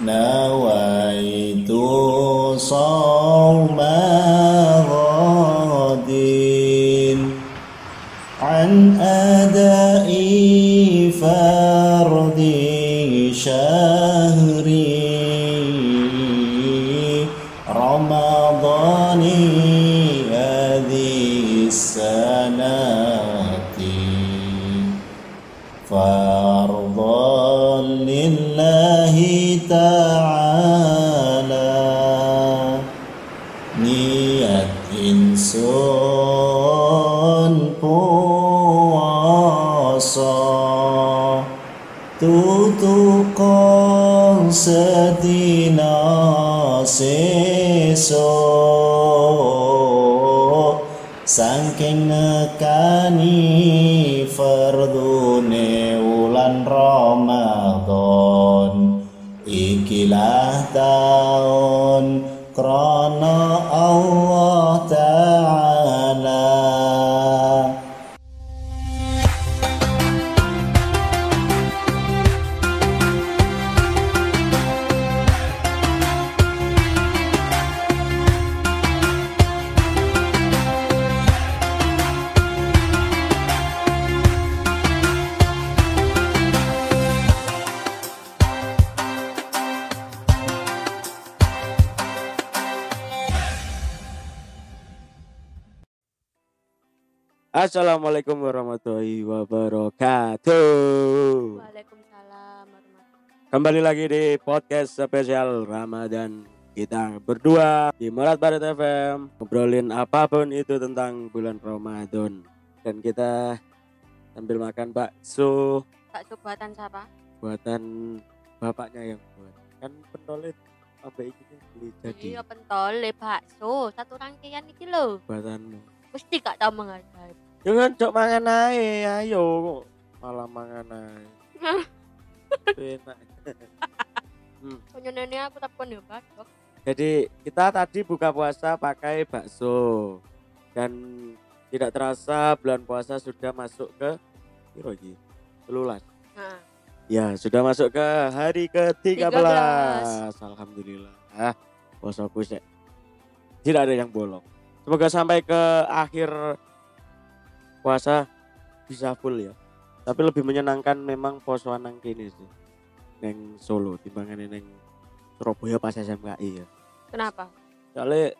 [0.00, 1.70] نويت
[2.60, 3.19] صوم
[48.01, 48.25] sesuk
[51.21, 53.37] saking nekani
[54.25, 57.45] fardune wulan Ramadan
[59.45, 62.25] ikilah taun
[62.57, 62.90] krana
[97.71, 100.59] Assalamualaikum warahmatullahi wabarakatuh.
[101.55, 106.43] Waalaikumsalam warahmatullahi Kembali lagi di podcast spesial Ramadan
[106.75, 112.43] kita berdua di Murat Barat FM ngobrolin apa pun itu tentang bulan Ramadan
[112.83, 113.55] dan kita
[114.35, 117.07] sambil makan bakso Bakso buatan siapa?
[117.39, 117.81] buatan
[118.59, 120.59] bapaknya yang buat kan pentolit
[121.07, 125.23] apa ini beli jadi Iya pentol le bakso satu rangkaian iki lho.
[125.23, 125.79] buatanmu
[126.11, 127.50] Mesti gak tau menghargai.
[127.61, 129.83] Jangan cok mangan ae ayo kok
[130.21, 131.23] malah mangan ae
[132.97, 133.17] enak
[134.93, 136.45] Punya nenek aku tak kon yo bakso.
[136.85, 140.21] Jadi kita tadi buka puasa pakai bakso
[140.77, 140.93] dan
[141.73, 144.21] tidak terasa bulan puasa sudah masuk ke
[144.77, 145.17] piro iki?
[145.65, 146.61] Nah,
[147.09, 149.33] Ya, sudah masuk ke hari ke-13.
[149.33, 150.37] 13.
[150.37, 151.15] Alhamdulillah.
[151.33, 151.57] Ah,
[151.97, 152.61] puasaku sih
[153.61, 154.41] tidak ada yang bolong.
[154.85, 156.29] Semoga sampai ke akhir
[157.81, 158.29] puasa
[158.85, 159.53] bisa full ya.
[160.01, 162.49] Tapi lebih menyenangkan memang posoan nang kene sih.
[163.21, 164.65] Neng Solo timbangan neng
[165.37, 166.65] Surabaya pas SMKI ya.
[167.09, 167.49] kenapa?
[167.91, 168.37] soalnya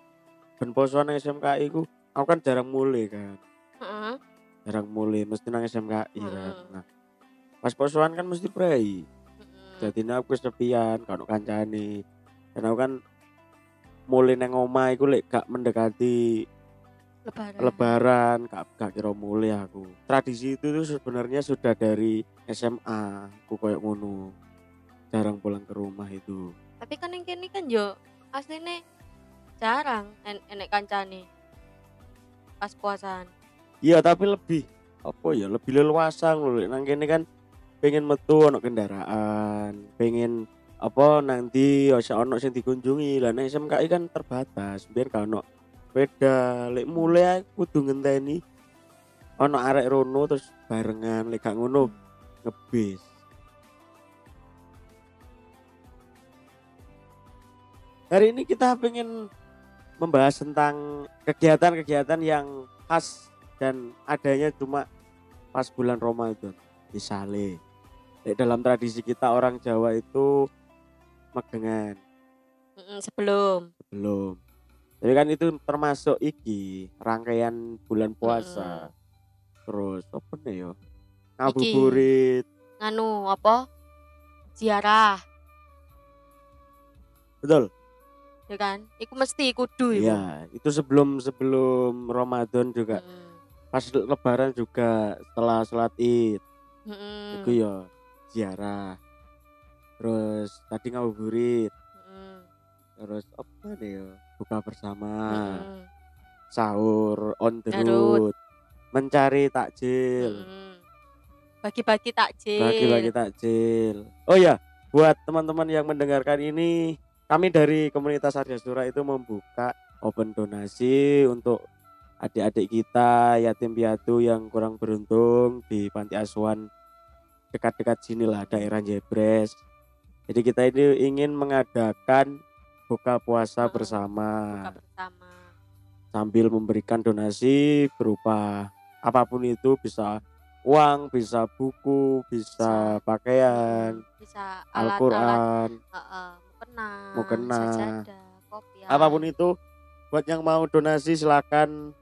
[0.62, 3.36] ben posoan nang SMKI ku aku kan jarang mulai kan
[3.82, 4.16] Heeh.
[4.64, 6.72] jarang mulai mesti nang SMKI kan Mm-mm.
[6.72, 6.86] nah
[7.60, 9.78] pas posoan kan mesti prei Heeh.
[9.82, 12.06] jadi aku kesepian kalau kancane
[12.54, 12.92] dan aku kan
[14.08, 16.48] mulai nang omah iku lek gak mendekati
[17.22, 17.60] Lebaran.
[17.62, 23.78] lebaran gak gak kira mulai aku tradisi itu tuh sebenarnya sudah dari SMA aku koyok
[23.78, 24.34] ngono
[25.14, 26.50] jarang pulang ke rumah itu
[26.82, 27.94] Tapi kan yang kini kan yo
[28.34, 28.82] aslinya
[29.62, 31.30] jarang en enek kancane
[32.58, 33.26] pas puasaan.
[33.82, 34.66] Iya tapi lebih
[35.02, 37.22] apa ya lebih leluasa loh nang kene kan
[37.82, 40.46] pengen metu ono kendaraan, pengen
[40.78, 43.18] apa nanti ora ono sing dikunjungi.
[43.18, 45.61] Lah nang SMKI kan terbatas, biar ono
[45.92, 46.72] sepeda.
[46.72, 48.40] Lek mulai aku kudu ngenteni
[49.36, 51.92] ono arek rono terus barengan lek gak ngono
[52.48, 53.04] ngebis.
[58.08, 59.28] Hari ini kita pengen
[60.00, 64.88] membahas tentang kegiatan-kegiatan yang khas dan adanya cuma
[65.52, 66.56] pas bulan Ramadan.
[66.92, 67.56] Misalnya,
[68.28, 70.48] Lek dalam tradisi kita orang Jawa itu
[71.32, 71.96] megengan
[72.76, 73.72] Heeh, sebelum.
[75.02, 78.94] Tapi kan itu termasuk iki rangkaian bulan puasa.
[79.66, 80.72] Terus apa nih yo?
[81.42, 82.46] Ngabuburit.
[82.78, 83.66] Nganu apa?
[84.54, 85.18] Ziarah,
[87.42, 87.74] Betul.
[88.46, 88.86] ya kan?
[89.02, 90.06] Iku mesti kudu iku.
[90.06, 93.02] Iya, itu sebelum sebelum Ramadan juga.
[93.02, 93.26] Heeh.
[93.74, 96.38] Pas lebaran juga setelah sholat Id.
[96.86, 97.42] Heeh.
[97.42, 97.74] Iku ya
[98.30, 99.02] ziarah.
[99.98, 101.74] Terus tadi ngabuburit.
[101.74, 102.38] Heeh.
[103.02, 104.08] Terus apa nih ya?
[104.42, 105.14] Buka bersama.
[105.38, 105.86] Heeh.
[106.50, 107.86] Sahur on the Garut.
[108.34, 108.36] road.
[108.90, 110.42] Mencari takjil.
[110.42, 110.76] Mm.
[111.62, 112.66] Bagi-bagi takjil.
[112.66, 114.10] Bagi-bagi takjil.
[114.26, 114.58] Oh ya,
[114.90, 116.98] buat teman-teman yang mendengarkan ini,
[117.30, 121.62] kami dari komunitas Arya Sura itu membuka open donasi untuk
[122.22, 126.70] adik-adik kita yatim piatu yang kurang beruntung di panti asuhan
[127.50, 129.58] dekat-dekat sini lah daerah Jebres
[130.30, 132.40] Jadi kita ini ingin mengadakan
[132.92, 133.72] buka puasa Heeh.
[133.72, 134.30] bersama.
[134.60, 135.32] buka bersama.
[136.12, 138.68] Sambil memberikan donasi berupa
[139.00, 140.20] apa pun itu bisa
[140.68, 147.60] uang, bisa buku, bisa pakaian, bisa Al-Qur'an, heeh, mukena Mukena.
[147.64, 148.24] sajadah
[148.92, 149.56] apa pun itu
[150.12, 151.96] buat yang mau donasi silakan.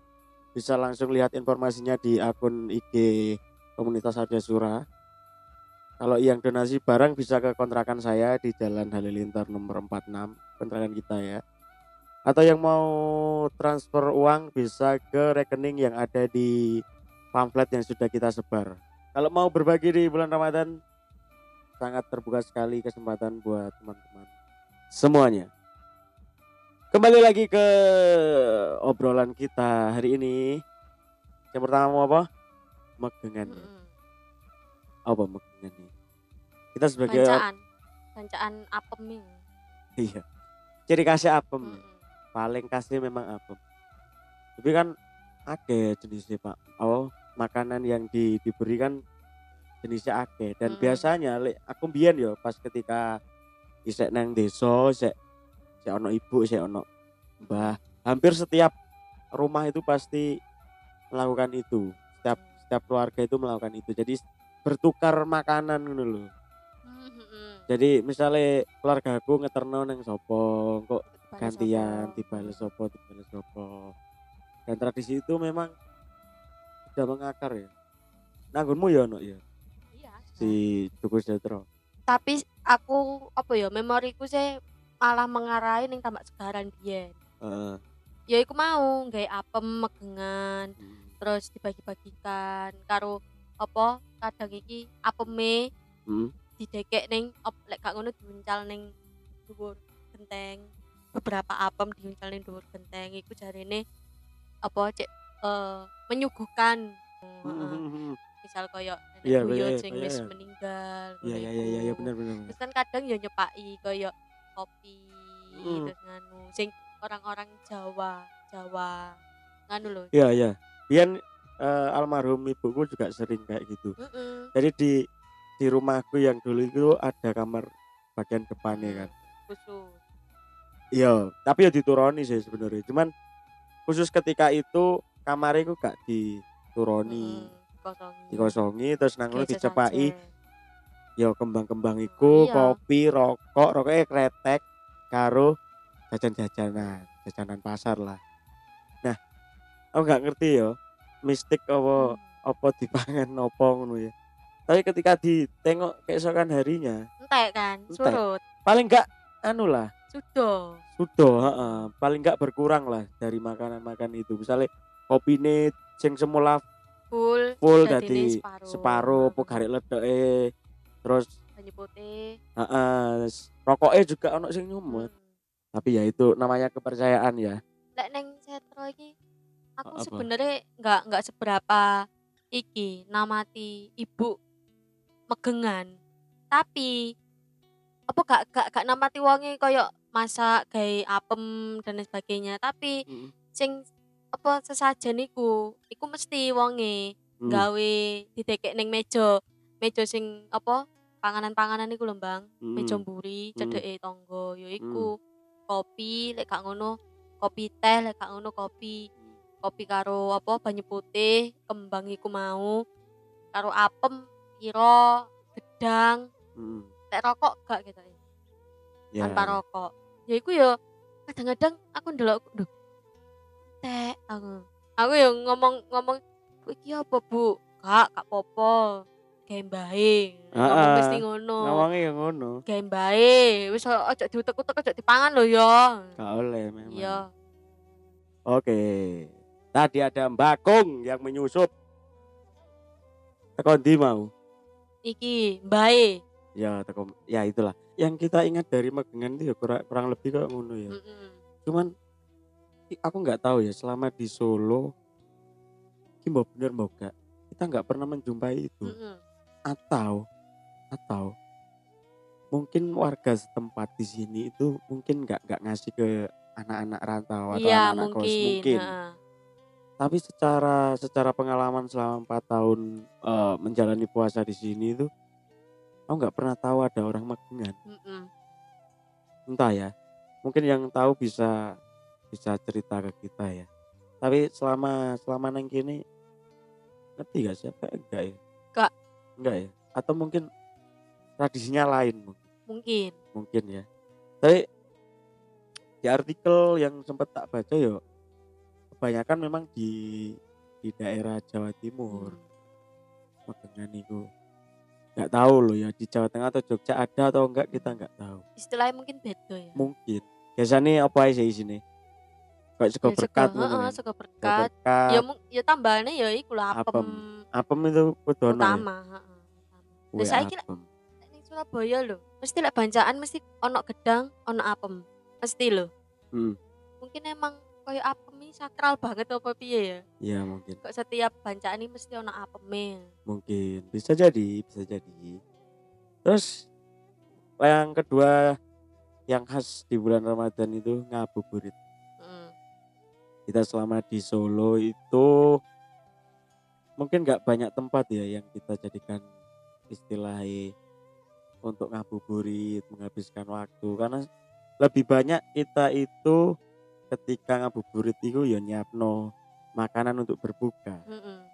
[0.49, 3.37] Bisa langsung lihat informasinya di akun IG
[3.77, 4.81] komunitas Arya Sura
[5.99, 11.17] kalau yang donasi barang bisa ke kontrakan saya di Jalan Halilintar nomor 46 kontrakan kita
[11.19, 11.39] ya
[12.23, 12.87] atau yang mau
[13.59, 16.79] transfer uang bisa ke rekening yang ada di
[17.35, 18.79] pamflet yang sudah kita sebar
[19.11, 20.79] kalau mau berbagi di bulan Ramadan
[21.75, 24.25] sangat terbuka sekali kesempatan buat teman-teman
[24.87, 25.51] semuanya
[26.89, 27.65] Kembali lagi ke
[28.81, 30.57] obrolan kita hari ini.
[31.53, 32.33] Yang pertama mau apa?
[32.97, 33.53] Megengan.
[35.05, 35.88] Apa megengan?
[36.79, 37.55] Kita sebagai bancaan
[38.15, 39.35] bancaan apem ini.
[39.99, 40.23] iya.
[40.87, 41.59] Ciri khasnya apem.
[41.59, 41.83] Mm-mm.
[42.31, 43.59] Paling khasnya memang apem.
[44.55, 44.87] Tapi kan
[45.43, 46.55] ada jenisnya Pak.
[46.79, 49.03] Oh, makanan yang di, diberikan
[49.79, 50.79] jenisnya akeh dan Mm.
[50.79, 51.31] biasanya
[51.63, 53.23] aku mbiyen yo pas ketika
[53.87, 55.15] isek nang desa isek
[55.79, 56.83] isek ono ibu isek ono
[57.47, 58.75] mbah hampir setiap
[59.31, 60.35] rumah itu pasti
[61.15, 64.19] melakukan itu setiap setiap keluarga itu melakukan itu jadi
[64.67, 66.27] bertukar makanan Mm-mm.
[67.69, 70.39] Jadi misalnya keluarga aku ngeterno nang sopo
[70.89, 71.03] kok
[71.37, 73.93] gantian dibales sopo dibales sopo.
[74.65, 75.69] Dan tradisi itu memang
[76.89, 77.69] sudah mengakar ya.
[78.49, 79.37] Nanggunmu ya ono ya?
[79.93, 81.69] Iya si Dukus Jatro
[82.09, 84.57] tapi aku apa ya memoriku sih
[84.97, 87.13] malah mengarahi ning tambak segaran biyen.
[87.37, 87.77] Heeh.
[88.29, 90.67] ya iku mau gawe apem megengan
[91.21, 93.21] terus dibagi-bagikan karo
[93.61, 95.69] apa kadang iki apeme.
[96.09, 96.33] Hmm.
[96.59, 98.91] Didekek ning op- lek gak ngono diuncal ning
[99.47, 99.79] dhuwur
[100.11, 100.67] genteng
[101.09, 103.87] beberapa apem diuncal ning dhuwur genteng iku jarene
[104.59, 105.07] apa cek
[105.39, 106.91] eh, menyuguhkan.
[107.19, 108.15] Hmm.
[108.39, 110.25] misal koyo Iya, nenek buyut iya, sing iya, wis iya.
[110.25, 111.87] meninggal Iya iya iya iya iku.
[111.87, 112.33] ya, benar benar.
[112.33, 112.45] benar.
[112.47, 114.09] terus kan kadang ya nyepai koyo
[114.53, 114.95] kopi
[115.59, 115.83] Hmm.
[115.83, 116.69] terus nganu sing
[116.99, 119.11] orang-orang Jawa Jawa
[119.67, 120.49] nganu lho Iya iya.
[120.87, 121.19] Bian
[121.59, 123.91] eh, almarhum ibuku juga sering kayak gitu.
[123.93, 124.47] Heeh.
[124.55, 124.91] Jadi di
[125.59, 127.65] di rumahku yang dulu itu ada kamar
[128.17, 129.09] bagian depannya kan.
[129.47, 130.01] khusus
[130.89, 132.81] Iya, tapi ya dituruni sih sebenarnya.
[132.89, 133.13] Cuman
[133.85, 140.05] khusus ketika itu kamar itu gak dituroni, Heeh, dikosongi dikosongi terus nang Kayak dicepai
[141.19, 142.53] ya kembang-kembang iku, Iya.
[142.53, 144.61] kopi, rokok, rokoknya kretek
[145.11, 145.57] karo
[146.09, 148.17] jajan-jajanan, jajanan pasar lah.
[149.05, 149.17] Nah,
[149.93, 150.69] aku nggak ngerti ya,
[151.25, 152.21] mistik apa Hmm.
[152.45, 154.11] apa dipangan apa ngono ya.
[154.69, 157.97] Tapi ketika ditengok keesokan harinya, entek kan Entek.
[157.97, 159.09] surut paling enggak
[159.41, 164.37] anu lah, sudah sudah, heeh, paling enggak berkurang lah dari makanan-makan itu.
[164.37, 164.69] Misalnya
[165.09, 166.61] kopine sing semula
[167.09, 170.53] full full dadi separuh apa garek ledoke.
[171.01, 171.25] Terus
[171.57, 173.25] banyu putih heeh,
[173.65, 175.09] rokoknya juga ono sing nyumut.
[175.09, 175.73] Hmm.
[175.81, 177.57] Tapi ya itu namanya kepercayaan ya.
[177.97, 179.17] lek neng setro iki
[179.81, 182.05] aku sebenarnya nggak nggak seberapa
[182.53, 184.37] iki namati ibu
[185.29, 185.85] megengan.
[186.49, 187.13] Tapi
[188.09, 191.41] apa gak gak gak namati wonge koyo masak gawe apem
[191.85, 192.53] dan lain sebagainya.
[192.57, 193.29] Tapi Mm.
[193.53, 193.71] sing
[194.33, 197.49] apa sesajen iku iku mesti wonge Hmm.
[197.53, 197.91] gawe
[198.33, 199.37] didekek ning meja.
[199.79, 200.89] Meja sing apa
[201.23, 202.73] panganan-panganan iku lho Bang Mm.
[202.75, 203.57] meja mburi Hmm.
[203.61, 205.21] cedeke tangga ya iku.
[205.69, 206.97] Kopi lek gak ngono
[207.37, 209.13] kopi teh lek gak ngono kopi.
[209.61, 212.81] Kopi karo apa banyu putih kembang iku mau.
[213.53, 214.25] Karo apem
[214.59, 216.83] piro gedang Mm.
[217.09, 218.19] lek rokok gak gitu ya
[219.09, 219.21] Ya.
[219.25, 219.89] tanpa rokok
[220.25, 220.69] ya iku ya
[221.25, 222.69] kadang-kadang aku ndelok duh
[223.79, 224.61] teh aku
[224.93, 226.17] aku ya ngomong ngomong
[226.59, 229.07] "Bu, iki apa bu kak kak popo
[229.45, 230.13] gawe mbae
[230.51, 232.49] ngomong mesti ngono Ngomongnya ya ngono.
[232.61, 233.33] gawe mbae
[233.71, 235.73] wis ojo diutek-utek ojo dipangan lho ya
[236.13, 236.93] Gak oleh memang.
[236.93, 237.17] iya
[238.41, 238.81] Oke.
[239.69, 241.69] Tadi ada Mbakung yang menyusup.
[243.53, 244.31] Teko ndi mau?
[245.01, 246.21] Iki mbae
[246.57, 247.71] Ya teko ya itulah.
[247.95, 250.91] Yang kita ingat dari Megengan itu ya kurang, kurang lebih kok ngono ya.
[250.91, 251.29] Mm-mm.
[251.63, 251.93] Cuman
[252.89, 254.91] i- aku nggak tahu ya selama di Solo
[256.19, 257.15] iki mbok bener mbok gak
[257.53, 259.15] kita nggak pernah menjumpai itu Mm-mm.
[259.63, 260.27] atau
[260.89, 261.31] atau
[262.49, 266.07] mungkin warga setempat di sini itu mungkin nggak nggak ngasih ke
[266.57, 269.09] anak-anak rantau atau iya anak-anak kos mungkin mungkin heeh.
[269.99, 275.05] Tapi secara secara pengalaman selama empat tahun eh, menjalani puasa di sini itu
[276.07, 278.21] aku nggak pernah tahu ada orang Magetan Mm-mm.
[279.51, 279.89] entah ya
[280.39, 281.75] mungkin yang tahu bisa
[282.29, 283.67] bisa cerita ke kita ya.
[284.19, 286.03] Tapi selama selama nang kini
[287.17, 288.37] ngerti gak siapa enggak ya?
[288.71, 288.91] Nggak.
[289.39, 289.69] enggak ya?
[289.95, 290.43] Atau mungkin
[291.35, 292.47] tradisinya lain mungkin?
[292.69, 293.11] Mungkin.
[293.33, 293.83] Mungkin ya.
[294.39, 294.59] Tapi
[295.99, 297.99] di artikel yang sempat tak baca yo
[298.99, 299.89] kebanyakan memang di
[300.83, 302.35] di daerah Jawa Timur.
[302.35, 303.47] Hmm.
[303.47, 304.27] Magetan itu
[305.15, 308.39] nggak tahu loh ya di Jawa Tengah atau Jogja ada atau enggak kita nggak tahu.
[308.53, 309.71] Istilahnya mungkin beda ya.
[309.71, 310.21] Mungkin.
[310.53, 311.77] Biasanya apa di sini?
[312.75, 313.91] Kayak sego Ya, berkat ngono heeh, kan.
[313.91, 314.69] sego berkat.
[314.85, 317.07] Ya mung- ya tambahannya ya iku lah apem,
[317.51, 317.79] Apem.
[317.87, 318.75] itu kudu ono ya?
[318.75, 319.37] Utama heeh.
[320.11, 325.03] Kue Lah, saiki ning Surabaya lho mesti lek bancaan mesti ono gedang ono apem.
[325.39, 325.85] Mesti lho.
[326.31, 326.53] Hmm,
[326.99, 327.53] mungkin emang
[327.89, 329.99] koyo apem ini sakral banget apa piye ya?
[330.21, 330.77] Ya mungkin.
[330.77, 333.81] Kok setiap bancaan ini mesti ono apemnya mungkin.
[333.89, 335.41] Bisa jadi bisa jadi.
[336.21, 336.69] Terus
[337.57, 338.61] yang kedua
[339.25, 341.73] yang khas di bulan Ramadan itu ngabuburit.
[342.21, 342.49] Mm.
[343.49, 345.57] kita selama di Solo itu
[346.93, 349.17] mungkin nggak banyak tempat ya yang kita jadikan
[349.89, 350.77] istilahnya
[351.65, 353.89] untuk ngabuburit menghabiskan waktu.
[353.97, 354.21] Karena
[354.77, 356.53] lebih banyak kita itu
[357.09, 359.33] ketika ngabuburit itu ya nyiapno
[359.73, 361.01] makanan untuk berbuka.
[361.09, 361.45] Mm-mm.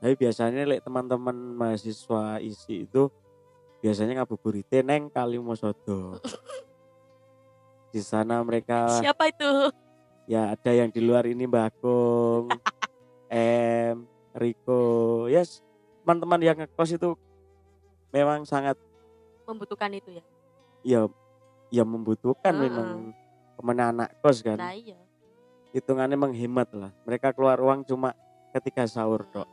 [0.00, 3.12] tapi biasanya lek teman-teman mahasiswa isi itu
[3.84, 6.16] biasanya ngabuburit neng Kalimosodo
[7.92, 9.50] di sana mereka siapa itu?
[10.30, 12.54] Ya ada yang di luar ini Mbak Agung,
[13.90, 15.58] M, Riko, yes
[16.00, 17.10] teman-teman yang ngekos itu
[18.14, 18.78] memang sangat
[19.44, 20.24] membutuhkan itu ya?
[20.80, 21.00] Ya
[21.70, 22.62] ya membutuhkan Heeh.
[22.70, 22.88] memang
[23.60, 24.96] ke mana anak kos kan nah iya
[25.76, 28.16] hitungannya menghemat lah mereka keluar uang cuma
[28.56, 29.46] ketika sahur dok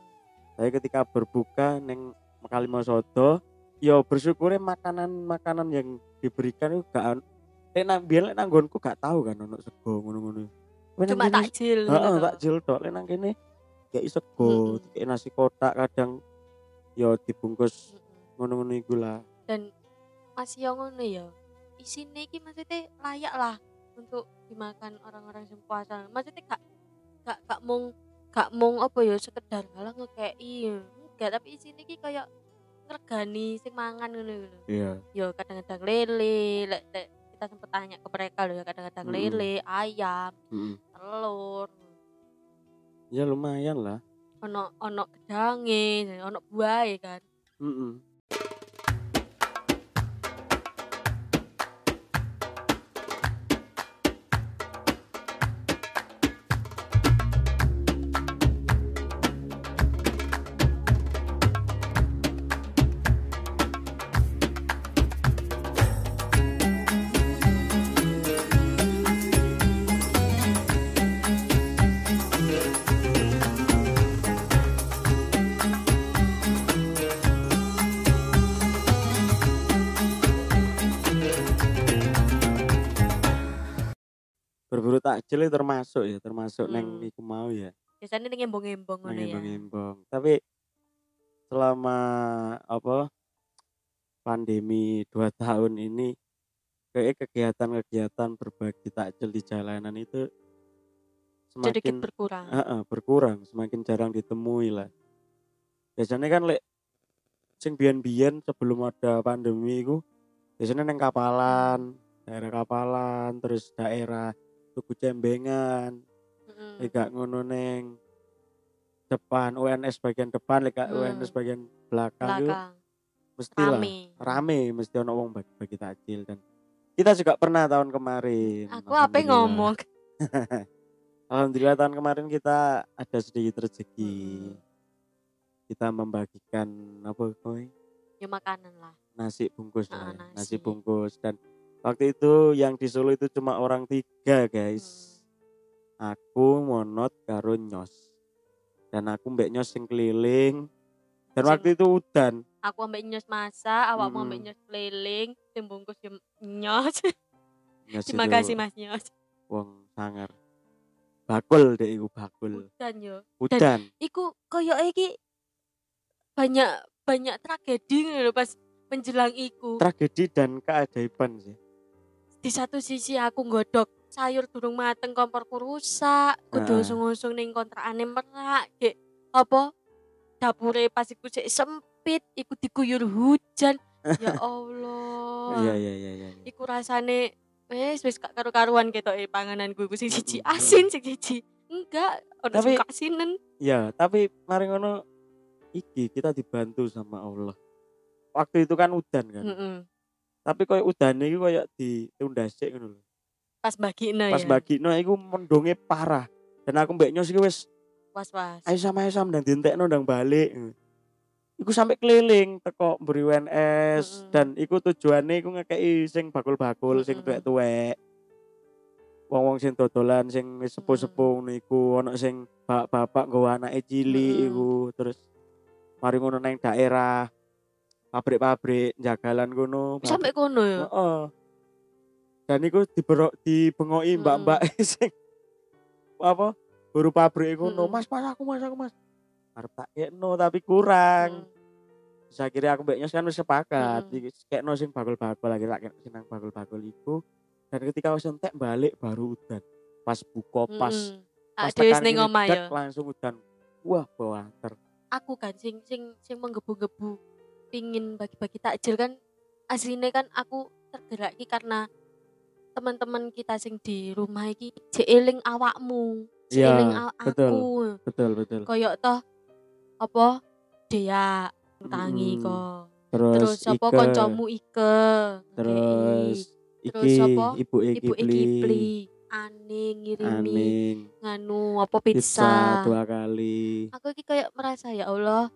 [0.56, 2.16] tapi ketika berbuka neng
[2.48, 3.44] Kalimosodo
[3.78, 5.88] ya bersyukurnya makanan makanan yang
[6.18, 7.20] diberikan itu gak
[7.76, 10.50] Lek nang biyen lek nanggonku gak tahu kan ono sego ngono-ngono.
[10.98, 13.36] Nang cuma takjil Heeh, takjil tok lek nang kene
[13.92, 14.90] kayak sego, Mm-mm.
[14.96, 16.18] kayak nasi kotak kadang
[16.98, 18.34] yo dibungkus Mm-mm.
[18.40, 19.22] ngono-ngono iku lah.
[19.46, 19.70] dan
[20.34, 21.24] masih yang ngono ya
[21.78, 23.56] isine iki maksudnya layak lah
[23.98, 26.62] untuk dimakan orang-orang yang puasa maksudnya gak
[27.22, 27.90] gak gak mung
[28.28, 32.30] gak mung apa ya sekedar halah ngekei enggak tapi isine iki kayak
[32.86, 34.90] ngregani sing mangan ngono lho Iya.
[35.12, 39.14] yo kadang-kadang lele lek lek kita sempat tanya ke mereka loh ya kadang-kadang Mm-mm.
[39.14, 40.74] lele ayam Heeh.
[40.90, 41.68] telur
[43.08, 43.98] Ya lumayan lah.
[44.38, 45.84] ono ono gedange
[46.20, 47.20] ono buah kan
[47.58, 47.92] Heeh.
[47.98, 48.07] Berburu
[85.08, 87.08] takjil termasuk ya, termasuk neng Hmm.
[87.08, 89.96] iku mau ya, biasanya ning embong-embong ngono ya embong-embong.
[90.12, 90.32] Tapi
[91.48, 91.98] selama
[92.68, 93.08] apa
[94.26, 96.08] pandemi dua tahun ini
[96.94, 100.28] kayak kegiatan-kegiatan berbagi takjil di jalanan itu
[101.62, 104.88] sedikit semakin berkurang Heeh, berkurang, semakin jarang ditemui lah.
[105.96, 106.60] Biasanya kan lek
[107.58, 109.98] sing biyen-biyen sebelum ada pandemi itu
[110.58, 111.80] biasanya neng kapalan,
[112.26, 114.30] daerah kapalan, terus daerah
[114.78, 115.90] tuku cembengan,
[116.46, 116.78] Mm-mm.
[116.78, 117.98] lek gak ngono neng
[119.06, 121.18] depan UNS bagian depan, lek gak Hmm.
[121.18, 122.72] UNS bagian belakang belakang
[123.34, 123.80] mesti lah
[124.20, 126.38] rame mesti ono wong bagi, bagi takjil dan
[126.94, 128.66] kita juga pernah tahun kemarin.
[128.68, 129.74] aku apa ngomong
[131.28, 132.58] Alhamdulillah tahun kemarin kita
[132.88, 134.16] ada sedikit rezeki.
[134.48, 134.66] Mm-mm.
[135.66, 136.66] Kita membagikan
[137.02, 137.60] apa kowe?
[138.18, 140.10] ya makanan lah Nasi bungkus Ah, lah.
[140.10, 140.34] ya.
[140.34, 140.34] nasi.
[140.34, 141.38] Nasi bungkus dan
[141.80, 145.18] waktu itu yang di Solo itu cuma orang tiga guys.
[145.96, 147.90] Aku monot karo nyos.
[148.88, 150.70] Dan aku mbek nyos sing keliling.
[151.32, 152.42] Dan Sing- waktu itu udan.
[152.58, 154.46] aku ambek nyos masak awakmu ambek Mm-mm.
[154.48, 156.96] nyos keliling sing bungkus yo nyos
[157.86, 159.06] Nyos terima kasih mas nyos
[159.46, 160.28] Wong sangar.
[161.24, 162.66] Bakul deh iku bakul.
[162.74, 163.86] dan yo Udan.
[163.98, 165.14] iku koyo iki
[166.34, 166.70] banyak
[167.02, 168.52] banyak tragedi lho pas
[168.88, 171.56] menjelang iku Tragedi dan keajaiban sih.
[172.38, 178.70] Di satu sisi aku nggodok sayur durung mateng komporku rusak kudu usung-usung ning kontrakane merak
[178.80, 178.94] gek
[179.34, 179.74] apa
[180.38, 183.76] dapure pas iku sik sempit iku diguyur hujan
[184.24, 186.28] ya Allah Iya iya iya iya.
[186.32, 186.44] iya.
[186.46, 187.34] iku rasane
[187.68, 192.56] wis wis gak karu-karuan ketok e pangananku iku sing siji asin sing siji enggak ono
[192.64, 195.02] sing kasinen Ya, tapi mari ngono
[195.74, 197.58] iki kita dibantu sama Allah.
[198.30, 199.42] Waktu itu kan udan kan.
[199.42, 199.74] Heeh.
[200.48, 203.00] Tapi koyo udane iki koyo ditunda sik ngono lho.
[203.60, 206.24] pas bagina Pas ya bagino iku mendonge parah.
[206.64, 207.68] Dan aku mbek nyos iki wis
[208.16, 210.56] was-was ayo sama ayo sama ndang dientekno ndang balik.
[211.60, 214.30] Iku sampai keliling teko mburi WNS Mm-mm.
[214.32, 217.28] dan iku tujuannya iku ngekei sing bakul-bakul sing Mm-mm.
[217.28, 218.00] tuwek-tuwek.
[219.28, 224.48] Wong-wong sing dodolan sing wis sepuh-sepuh ngono iku ono sing bapak-bapak nggawa anake cilik Mm-mm.
[224.48, 225.20] iku terus
[226.00, 227.28] mari ngono nang daerah
[228.08, 230.00] pabrik-pabrik jagalan kono.
[230.00, 231.20] sampai kono ya Heeh.
[232.48, 234.22] Dan iku diberok dibengoki Mm-mm.
[234.24, 235.12] mbak-mbak sing
[236.16, 236.56] apa?
[236.88, 237.84] Buru pabrik kono.
[237.84, 237.92] Mm-mm.
[237.92, 238.92] Mas, mas aku mas aku mas.
[239.52, 241.44] Arep tak kekno tapi kurang.
[241.44, 241.56] Mm.
[242.28, 244.02] Terus akhirnya aku mbak Nyos kan sepakat.
[244.08, 244.18] Mm-mm.
[244.24, 247.20] Iki kekno sing bakul-bakul lagi tak kekno sing nang bakul-bakul iku.
[247.68, 249.60] Dan ketika wis entek balik baru udan.
[250.00, 251.20] Pas buka pas Mm-mm.
[251.52, 253.36] pas tekan ning omah ya langsung udan.
[253.84, 254.72] Wah, bawater.
[255.08, 257.16] aku kan sing sing sing menggebu-gebu
[257.68, 259.12] pingin bagi-bagi takjil kan
[259.66, 261.84] aslinya kan aku tergerak ki karena
[262.72, 267.44] teman-teman kita sing di rumah iki jeeling awakmu Iya, jeeling a- betul.
[267.44, 267.60] aku
[268.02, 268.60] Betul, betul.
[268.64, 269.18] koyok toh
[269.98, 270.40] apa
[270.88, 272.42] dia tangi Mm-mm.
[272.42, 274.96] kok Terus, terus apa Ike, koncomu Ike
[275.54, 276.38] terus
[276.78, 277.46] Terus iki apa?
[277.54, 278.84] ibu ibu Kipli, Kipli
[279.28, 283.92] Aning ngirimi Aning, nganu apa pizza pizza, dua kali.
[283.92, 285.52] aku iki kayak merasa ya Allah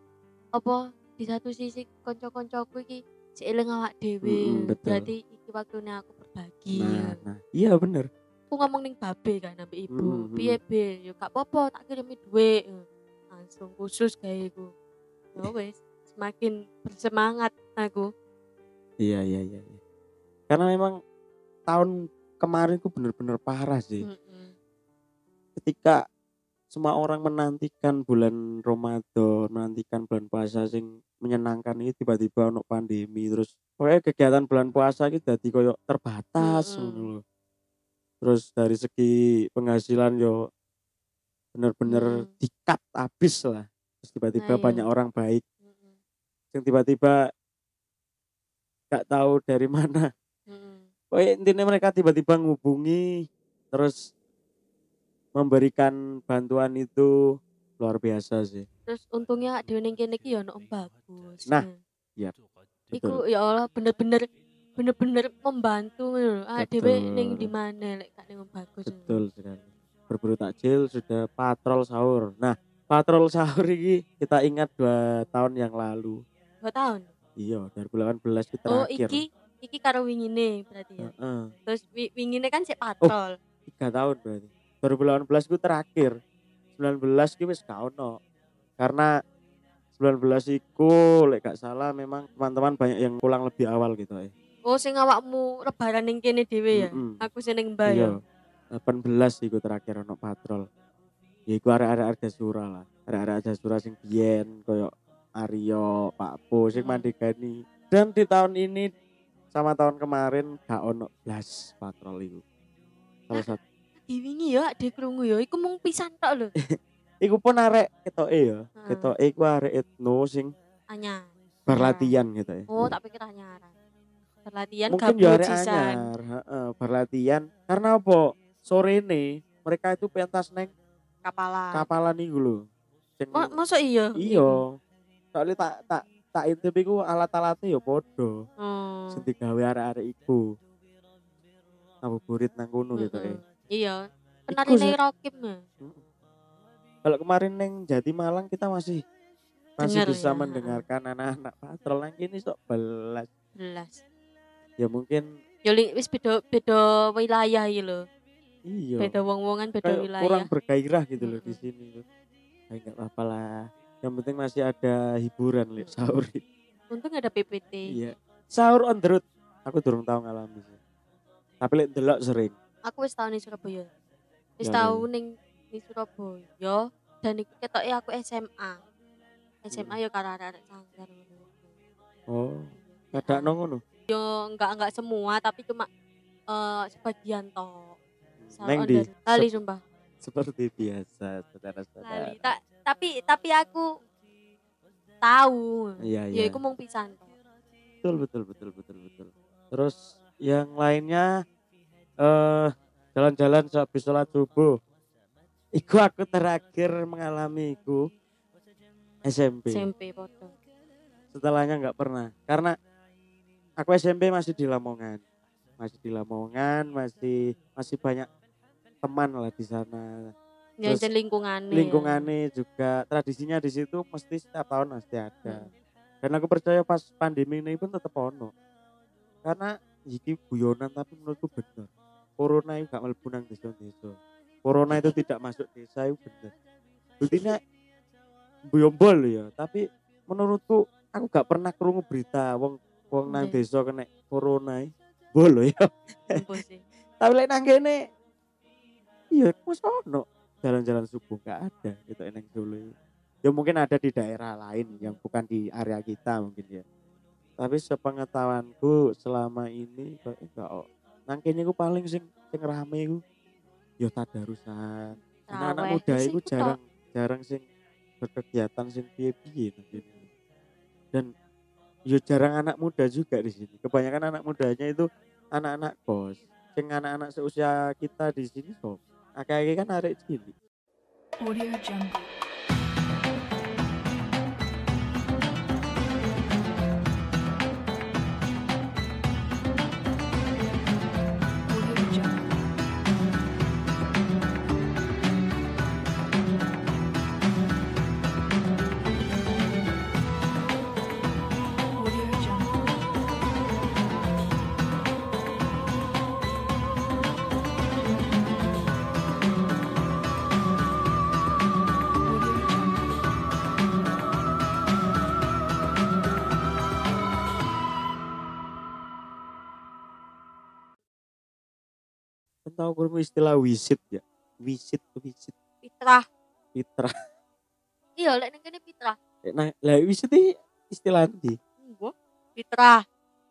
[0.51, 0.93] apa
[1.23, 4.91] di satu sisi konco-koncoku iki seiling awak dhewe Mm-mm, betul.
[4.91, 8.11] berarti iki waktunya aku berbagi Nah, nah, iya bener.
[8.43, 12.19] aku ngomong ning babe kan ambek ibu Mm-mm, piye be yo gak apa-apa tak kirimi
[12.19, 12.67] duit
[13.31, 14.75] langsung khusus kayak iku
[15.33, 15.79] ya wes
[16.11, 18.11] semakin bersemangat aku
[18.99, 19.63] Iya, iya, iya.
[19.63, 19.79] iya.
[20.45, 21.07] Karena memang
[21.63, 24.05] tahun kemarin itu bener-bener parah sih.
[24.05, 24.59] Mm-mm.
[25.55, 26.11] Ketika
[26.73, 33.53] semua orang menantikan bulan Ramadan, menantikan bulan puasa sing menyenangkan ini tiba-tiba ono pandemi terus
[33.77, 37.21] pokoknya kegiatan bulan puasa itu jadi koyo terbatas ngono lho.
[38.19, 39.13] Terus dari segi
[39.53, 40.49] penghasilan yo
[41.53, 42.33] bener-bener Mm.
[42.41, 43.69] di-cut habis lah.
[44.01, 44.65] Terus tiba-tiba Nah, iya.
[44.65, 45.93] banyak orang baik Mm-mm.
[46.57, 47.29] yang tiba-tiba
[48.89, 50.11] gak tahu dari mana
[50.49, 50.89] Mm-mm.
[51.13, 53.29] Pokoknya intinya mereka tiba-tiba ngubungi
[53.69, 54.17] terus
[55.33, 55.93] memberikan
[56.23, 57.41] bantuan itu
[57.77, 58.69] luar biasa sih.
[58.83, 61.67] terus untungnya dhewe ning kene iki ya ono Om bagus Nah,
[62.15, 62.31] iya.
[62.89, 64.29] iku ya Allah bener-bener
[64.73, 66.45] bener-bener membantu ngono.
[66.45, 68.87] Ah dhewe ning di mana lek gak ning Om bagus.
[68.87, 69.61] Betul sekali.
[70.05, 72.37] Berburu takjil sudah patrol sahur.
[72.37, 76.21] Nah, patrol sahur ini kita ingat dua tahun yang lalu.
[76.61, 77.01] Dua tahun.
[77.33, 78.21] Iya, 2018
[78.53, 79.09] itu Oh, terakhir.
[79.09, 79.23] iki
[79.59, 81.09] iki karo wingine berarti ya.
[81.09, 82.69] Heeh, Terus wi- wingine kan Oh.
[82.69, 83.41] sik patrol.
[83.65, 84.49] tiga tahun berarti.
[84.83, 86.13] 2018 itu terakhir.
[86.75, 86.99] 19
[87.39, 88.19] itu wis gak ono.
[88.75, 89.23] Karena
[89.95, 90.19] 19
[90.51, 94.27] iku lek gak salah memang teman-teman banyak yang pulang lebih awal gitu ya.
[94.67, 96.91] Oh, sing awakmu lebaran ning kene dhewe ya.
[96.91, 97.23] Mm-mm.
[97.23, 98.09] Aku sing ning Mbah ya.
[98.11, 98.79] Iya.
[98.83, 100.67] 18 iku terakhir ono patrol.
[101.47, 102.85] Ya iku arek-arek Sura lah.
[103.07, 104.91] Arek-arek Sura sing biyen koyo
[105.33, 106.99] Aryo, Pak Po sing Hmm.
[106.99, 107.65] mandegani.
[107.89, 108.91] Dan di tahun ini
[109.49, 112.41] sama tahun kemarin gak ono blas patrol iku.
[113.29, 113.65] Salah satu
[114.13, 115.41] Di wingi ya ade krungu ya.
[115.41, 116.47] Iku mung pisan tok lho.
[117.25, 118.69] iku pun arek ketoke ya.
[118.69, 118.87] Heeh.
[118.93, 120.53] Ketoke iku arek etno sing
[120.85, 121.25] Anyar.
[121.65, 122.65] berlatihan gitu ya.
[122.69, 123.73] Oh, tak pikir anyaran.
[124.45, 127.43] Berlatihan Mungkin ya arek anyar, heeh, berlatihan.
[127.65, 128.37] Karena apa?
[128.61, 130.69] Sore ini mereka itu pentas neng
[131.25, 131.73] Kapalan.
[131.73, 132.57] kapalan iku lho.
[133.17, 134.13] Sing Oh, masa iya?
[134.13, 134.77] Iya.
[135.33, 138.45] Soalnya tak tak tak intip iku alat-alatnya ya podo.
[138.61, 139.09] Oh.
[139.09, 140.61] Sing digawe arek-arek iku.
[142.05, 143.41] Ngabuburit nang kono gitu Mm-mm.
[143.41, 143.52] eh.
[143.73, 144.13] Iya.
[144.45, 144.93] Iku Penarine sih.
[144.93, 145.57] Rokim ya.
[147.03, 149.01] Kalau kemarin neng Jati Malang kita masih
[149.75, 153.29] masih Dengar bisa ya, mendengarkan anak-anak patrol nang kini sok belas.
[153.51, 153.93] Belas.
[154.77, 156.79] Ya mungkin Yo li- wis beda beda
[157.11, 158.05] wilayah iki lho.
[158.63, 158.99] iya.
[159.01, 160.23] Beda wong-wongan beda Kayak wilayah.
[160.23, 161.89] kurang bergairah gitu loh di sini.
[162.69, 163.63] Kayak nggak apa-apa lah.
[164.03, 166.27] Yang penting masih ada hiburan lek sahur.
[166.87, 167.73] Untung ada PPT.
[167.73, 168.13] Iya.
[168.45, 169.25] Sahur on the road.
[169.63, 170.81] Aku durung tahu ngalami sih.
[171.57, 172.53] Tapi lek delok sering.
[172.83, 173.87] Aku wis tau ning Surabaya.
[174.59, 175.11] Wis Ya, tau ya.
[175.11, 175.25] ning
[175.71, 176.91] ning Surabaya
[177.23, 178.73] dan iku ketoke aku SMA.
[179.63, 180.03] SMA Hmm.
[180.03, 181.47] yo karo arek sanggar ngono.
[182.27, 182.59] Oh,
[183.15, 183.79] ada ngono.
[184.05, 184.19] Yo
[184.51, 185.87] enggak enggak semua tapi cuma
[186.43, 187.95] eh sebagian toh.
[188.61, 189.79] Neng di Lali sumpah.
[190.19, 192.35] seperti biasa saudara-saudara.
[192.39, 194.03] Ta- tapi tapi aku
[195.17, 195.95] tahu.
[196.03, 196.51] Iya Ya iya.
[196.51, 197.31] iku mung pisan toh.
[198.03, 199.27] betul betul betul betul betul
[199.71, 201.47] terus yang lainnya
[202.23, 202.69] eh
[203.13, 204.79] jalan-jalan habis sholat subuh
[205.73, 208.13] Iku aku terakhir mengalami iku
[209.25, 209.73] SMP.
[209.73, 210.53] SMP foto.
[211.33, 212.29] Setelahnya nggak pernah.
[212.45, 212.77] Karena
[213.73, 215.17] aku SMP masih di Lamongan.
[215.81, 218.29] Masih di Lamongan, masih masih banyak
[219.01, 220.37] teman lah di sana.
[220.77, 221.73] Ya Terus jen lingkungannya.
[221.73, 225.73] Lingkungannya juga tradisinya di situ mesti setiap tahun pasti ada.
[226.21, 228.53] Dan aku percaya pas pandemi ini pun tetap ono.
[229.41, 231.89] Karena iki guyonan tapi menurutku bener.
[232.35, 234.11] Corona itu gak mlebu nang desa-desa.
[234.63, 236.53] Corona itu tidak masuk desa itu bener.
[237.21, 237.55] Buktinya
[238.69, 239.91] buyombol ya, tapi
[240.25, 242.81] menurutku aku gak pernah krungu berita wong
[243.13, 244.97] wong nang desa kena corona iki.
[245.33, 245.85] Bolo ya.
[247.21, 248.13] Tapi lek nang kene
[249.33, 250.29] iya masa ono
[250.61, 252.77] jalan-jalan subuh gak ada gitu nang Solo.
[252.77, 252.95] ini.
[253.43, 256.85] Ya mungkin ada di daerah lain yang bukan di area kita mungkin ya.
[257.57, 260.87] Tapi sepengetahuanku selama ini kok enggak.
[261.27, 263.19] Nang kene ku paling sing sing rame iku
[264.01, 265.15] ya tadarusan.
[265.47, 266.81] Anak-anak muda itu iku jarang
[267.15, 267.63] jarang sing
[268.19, 269.71] berkegiatan sing piye-piye.
[271.13, 271.31] Dan
[272.03, 273.75] ya jarang anak muda juga di sini.
[273.79, 275.07] Kebanyakan anak mudanya itu
[275.53, 276.39] anak-anak kos.
[276.75, 278.99] Sing anak-anak seusia kita di sini so.
[279.33, 280.57] Akeh kan arek cilik.
[281.41, 282.42] Audio Jungle.
[322.83, 324.19] Tahu kurang istilah wisit ya.
[324.59, 326.27] Wisit wisit Fitrah.
[326.75, 327.11] fitra.
[328.13, 329.17] Iya, lek kene fitrah.
[329.57, 330.53] Nah, lah wisit iki
[330.91, 331.57] istilah ndi?
[331.97, 332.13] Mbah.
[332.53, 333.01] Fitrah.